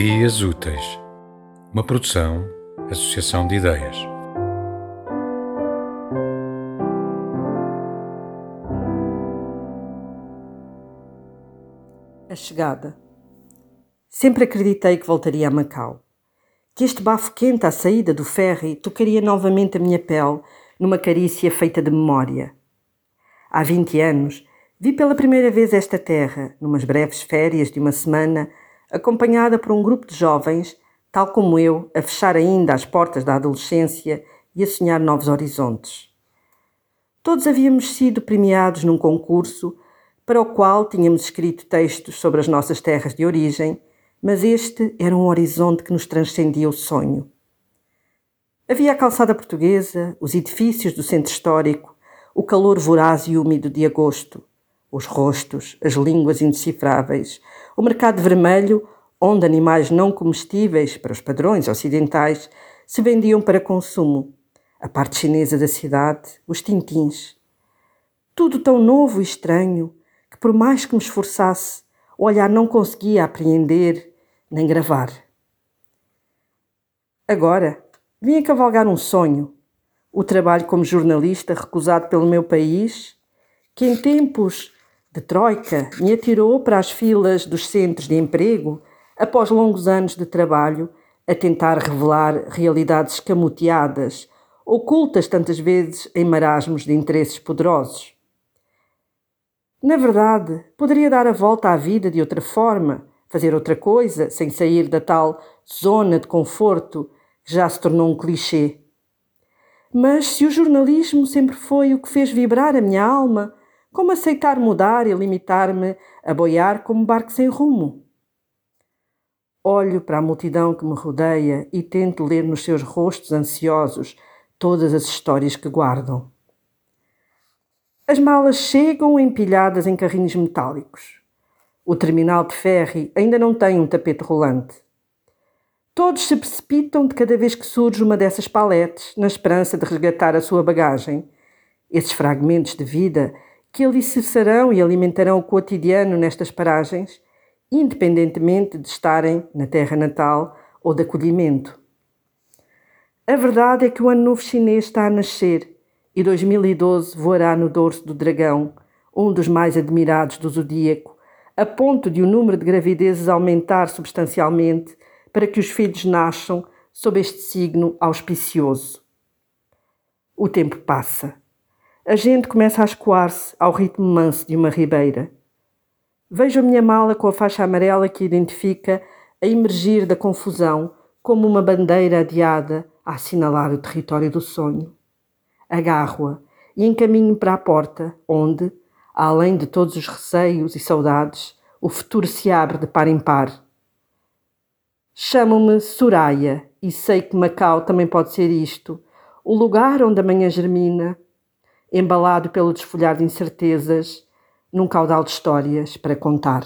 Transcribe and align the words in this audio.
Ideias 0.00 0.42
Úteis, 0.42 1.00
uma 1.74 1.82
produção, 1.82 2.48
associação 2.88 3.48
de 3.48 3.56
ideias. 3.56 3.96
A 12.30 12.36
chegada. 12.36 12.96
Sempre 14.08 14.44
acreditei 14.44 14.98
que 14.98 15.04
voltaria 15.04 15.48
a 15.48 15.50
Macau. 15.50 16.04
Que 16.76 16.84
este 16.84 17.02
bafo 17.02 17.34
quente 17.34 17.66
à 17.66 17.72
saída 17.72 18.14
do 18.14 18.24
ferry 18.24 18.76
tocaria 18.76 19.20
novamente 19.20 19.78
a 19.78 19.80
minha 19.80 19.98
pele 19.98 20.40
numa 20.78 20.96
carícia 20.96 21.50
feita 21.50 21.82
de 21.82 21.90
memória. 21.90 22.54
Há 23.50 23.64
20 23.64 24.00
anos, 24.00 24.46
vi 24.78 24.92
pela 24.92 25.16
primeira 25.16 25.50
vez 25.50 25.72
esta 25.72 25.98
terra, 25.98 26.54
numas 26.60 26.84
breves 26.84 27.20
férias 27.20 27.68
de 27.68 27.80
uma 27.80 27.90
semana, 27.90 28.48
acompanhada 28.90 29.58
por 29.58 29.72
um 29.72 29.82
grupo 29.82 30.06
de 30.06 30.14
jovens, 30.14 30.76
tal 31.10 31.32
como 31.32 31.58
eu, 31.58 31.90
a 31.94 32.02
fechar 32.02 32.36
ainda 32.36 32.74
as 32.74 32.84
portas 32.84 33.24
da 33.24 33.36
adolescência 33.36 34.24
e 34.54 34.62
a 34.62 34.66
sonhar 34.66 35.00
novos 35.00 35.28
horizontes. 35.28 36.08
Todos 37.22 37.46
havíamos 37.46 37.94
sido 37.94 38.20
premiados 38.20 38.84
num 38.84 38.96
concurso 38.96 39.76
para 40.24 40.40
o 40.40 40.46
qual 40.46 40.88
tínhamos 40.88 41.22
escrito 41.22 41.66
textos 41.66 42.16
sobre 42.16 42.40
as 42.40 42.48
nossas 42.48 42.80
terras 42.80 43.14
de 43.14 43.24
origem, 43.24 43.80
mas 44.22 44.44
este 44.44 44.94
era 44.98 45.16
um 45.16 45.26
horizonte 45.26 45.82
que 45.82 45.92
nos 45.92 46.06
transcendia 46.06 46.68
o 46.68 46.72
sonho. 46.72 47.30
Havia 48.68 48.92
a 48.92 48.94
calçada 48.94 49.34
portuguesa, 49.34 50.16
os 50.20 50.34
edifícios 50.34 50.92
do 50.92 51.02
centro 51.02 51.32
histórico, 51.32 51.96
o 52.34 52.42
calor 52.42 52.78
voraz 52.78 53.26
e 53.26 53.36
úmido 53.36 53.70
de 53.70 53.86
agosto, 53.86 54.44
os 54.90 55.06
rostos, 55.06 55.78
as 55.82 55.94
línguas 55.94 56.42
indecifráveis, 56.42 57.40
o 57.78 57.82
mercado 57.82 58.20
vermelho, 58.20 58.88
onde 59.20 59.46
animais 59.46 59.88
não 59.88 60.10
comestíveis, 60.10 60.96
para 60.96 61.12
os 61.12 61.20
padrões 61.20 61.68
ocidentais, 61.68 62.50
se 62.84 63.00
vendiam 63.00 63.40
para 63.40 63.60
consumo, 63.60 64.34
a 64.80 64.88
parte 64.88 65.18
chinesa 65.18 65.56
da 65.56 65.68
cidade, 65.68 66.40
os 66.44 66.60
tintins. 66.60 67.36
Tudo 68.34 68.58
tão 68.58 68.80
novo 68.80 69.20
e 69.20 69.22
estranho 69.22 69.94
que, 70.28 70.36
por 70.38 70.52
mais 70.52 70.86
que 70.86 70.96
me 70.96 71.00
esforçasse, 71.00 71.84
o 72.18 72.24
olhar 72.24 72.50
não 72.50 72.66
conseguia 72.66 73.22
apreender 73.22 74.12
nem 74.50 74.66
gravar. 74.66 75.12
Agora, 77.28 77.80
vim 78.20 78.38
a 78.38 78.42
cavalgar 78.42 78.88
um 78.88 78.96
sonho, 78.96 79.54
o 80.10 80.24
trabalho 80.24 80.66
como 80.66 80.84
jornalista 80.84 81.54
recusado 81.54 82.08
pelo 82.08 82.26
meu 82.26 82.42
país, 82.42 83.16
que 83.72 83.86
em 83.86 83.96
tempos 83.96 84.76
de 85.18 85.22
Troika 85.22 85.90
me 86.00 86.12
atirou 86.12 86.60
para 86.60 86.78
as 86.78 86.92
filas 86.92 87.44
dos 87.44 87.66
centros 87.66 88.06
de 88.06 88.14
emprego 88.14 88.80
após 89.18 89.50
longos 89.50 89.88
anos 89.88 90.14
de 90.14 90.24
trabalho 90.24 90.88
a 91.26 91.34
tentar 91.34 91.76
revelar 91.78 92.44
realidades 92.50 93.14
escamoteadas, 93.14 94.28
ocultas 94.64 95.26
tantas 95.26 95.58
vezes 95.58 96.08
em 96.14 96.24
marasmos 96.24 96.84
de 96.84 96.92
interesses 96.92 97.36
poderosos. 97.36 98.14
Na 99.82 99.96
verdade, 99.96 100.64
poderia 100.76 101.10
dar 101.10 101.26
a 101.26 101.32
volta 101.32 101.70
à 101.70 101.76
vida 101.76 102.12
de 102.12 102.20
outra 102.20 102.40
forma, 102.40 103.04
fazer 103.28 103.52
outra 103.52 103.74
coisa, 103.74 104.30
sem 104.30 104.50
sair 104.50 104.88
da 104.88 105.00
tal 105.00 105.42
zona 105.68 106.20
de 106.20 106.28
conforto 106.28 107.10
que 107.44 107.52
já 107.54 107.68
se 107.68 107.80
tornou 107.80 108.08
um 108.08 108.16
clichê. 108.16 108.78
Mas 109.92 110.28
se 110.28 110.46
o 110.46 110.50
jornalismo 110.50 111.26
sempre 111.26 111.56
foi 111.56 111.92
o 111.92 112.00
que 112.00 112.08
fez 112.08 112.30
vibrar 112.30 112.76
a 112.76 112.80
minha 112.80 113.04
alma, 113.04 113.57
como 113.92 114.12
aceitar 114.12 114.58
mudar 114.58 115.06
e 115.06 115.14
limitar-me 115.14 115.96
a 116.24 116.34
boiar 116.34 116.82
como 116.82 117.04
barco 117.04 117.32
sem 117.32 117.48
rumo? 117.48 118.04
Olho 119.62 120.00
para 120.00 120.18
a 120.18 120.22
multidão 120.22 120.74
que 120.74 120.84
me 120.84 120.94
rodeia 120.94 121.68
e 121.72 121.82
tento 121.82 122.24
ler 122.24 122.44
nos 122.44 122.62
seus 122.64 122.82
rostos 122.82 123.32
ansiosos 123.32 124.16
todas 124.58 124.94
as 124.94 125.04
histórias 125.04 125.56
que 125.56 125.68
guardam. 125.68 126.30
As 128.06 128.18
malas 128.18 128.56
chegam 128.56 129.20
empilhadas 129.20 129.86
em 129.86 129.94
carrinhos 129.94 130.34
metálicos. 130.34 131.20
O 131.84 131.94
terminal 131.94 132.44
de 132.44 132.54
ferry 132.54 133.12
ainda 133.14 133.38
não 133.38 133.52
tem 133.52 133.78
um 133.78 133.86
tapete 133.86 134.24
rolante. 134.24 134.82
Todos 135.94 136.28
se 136.28 136.36
precipitam 136.36 137.06
de 137.06 137.14
cada 137.14 137.36
vez 137.36 137.54
que 137.54 137.66
surge 137.66 138.02
uma 138.02 138.16
dessas 138.16 138.46
paletes, 138.46 139.12
na 139.16 139.26
esperança 139.26 139.76
de 139.76 139.84
resgatar 139.84 140.36
a 140.36 140.40
sua 140.40 140.62
bagagem. 140.62 141.28
Esses 141.90 142.12
fragmentos 142.12 142.74
de 142.74 142.84
vida 142.84 143.34
que 143.78 143.84
alicerçarão 143.84 144.72
e 144.72 144.82
alimentarão 144.82 145.38
o 145.38 145.42
cotidiano 145.42 146.16
nestas 146.16 146.50
paragens, 146.50 147.22
independentemente 147.70 148.76
de 148.76 148.88
estarem 148.88 149.46
na 149.54 149.68
terra 149.68 149.96
natal 149.96 150.58
ou 150.82 150.92
de 150.92 151.04
acolhimento. 151.04 151.78
A 153.24 153.36
verdade 153.36 153.86
é 153.86 153.88
que 153.88 154.02
o 154.02 154.08
Ano 154.08 154.24
Novo 154.24 154.42
Chinês 154.42 154.86
está 154.86 155.06
a 155.06 155.10
nascer 155.10 155.76
e 156.12 156.24
2012 156.24 157.16
voará 157.16 157.54
no 157.54 157.68
dorso 157.68 158.04
do 158.04 158.12
dragão, 158.12 158.74
um 159.16 159.32
dos 159.32 159.46
mais 159.46 159.76
admirados 159.76 160.38
do 160.38 160.48
zodíaco, 160.48 161.16
a 161.56 161.64
ponto 161.64 162.10
de 162.10 162.20
o 162.20 162.26
número 162.26 162.56
de 162.56 162.66
gravidezes 162.66 163.28
aumentar 163.28 163.88
substancialmente 163.90 164.98
para 165.32 165.46
que 165.46 165.60
os 165.60 165.70
filhos 165.70 166.04
nasçam 166.04 166.66
sob 166.92 167.20
este 167.20 167.42
signo 167.42 167.96
auspicioso. 168.00 169.00
O 170.36 170.48
tempo 170.48 170.78
passa 170.78 171.36
a 172.08 172.16
gente 172.16 172.48
começa 172.48 172.80
a 172.80 172.86
escoar-se 172.86 173.54
ao 173.60 173.70
ritmo 173.70 174.06
manso 174.06 174.48
de 174.48 174.56
uma 174.56 174.70
ribeira. 174.70 175.30
Vejo 176.30 176.58
a 176.58 176.62
minha 176.62 176.80
mala 176.80 177.14
com 177.14 177.28
a 177.28 177.32
faixa 177.34 177.62
amarela 177.62 178.08
que 178.08 178.24
identifica 178.24 179.02
a 179.42 179.46
emergir 179.46 180.06
da 180.06 180.16
confusão 180.16 180.94
como 181.22 181.46
uma 181.46 181.60
bandeira 181.60 182.20
adiada 182.20 182.88
a 183.04 183.16
assinalar 183.16 183.74
o 183.74 183.76
território 183.76 184.30
do 184.30 184.40
sonho. 184.40 184.96
Agarro-a 185.68 186.38
e 186.74 186.86
encaminho 186.86 187.36
para 187.36 187.52
a 187.52 187.58
porta, 187.58 188.16
onde, 188.26 188.72
além 189.14 189.58
de 189.58 189.66
todos 189.66 189.94
os 189.94 190.08
receios 190.08 190.74
e 190.74 190.78
saudades, 190.78 191.58
o 191.78 191.90
futuro 191.90 192.26
se 192.26 192.50
abre 192.50 192.78
de 192.78 192.86
par 192.86 193.06
em 193.06 193.18
par. 193.18 193.62
Chamo-me 195.12 195.78
Soraya 195.78 196.66
e 196.80 196.90
sei 196.90 197.20
que 197.20 197.36
Macau 197.36 197.82
também 197.82 198.06
pode 198.06 198.32
ser 198.32 198.48
isto, 198.48 198.98
o 199.44 199.54
lugar 199.54 200.02
onde 200.02 200.18
a 200.18 200.24
manhã 200.24 200.48
germina, 200.48 201.18
embalado 201.92 202.50
pelo 202.50 202.72
desfolhar 202.72 203.16
de 203.16 203.24
incertezas, 203.24 204.26
num 204.72 204.86
caudal 204.86 205.24
de 205.24 205.30
histórias 205.30 205.96
para 205.96 206.16
contar. 206.16 206.64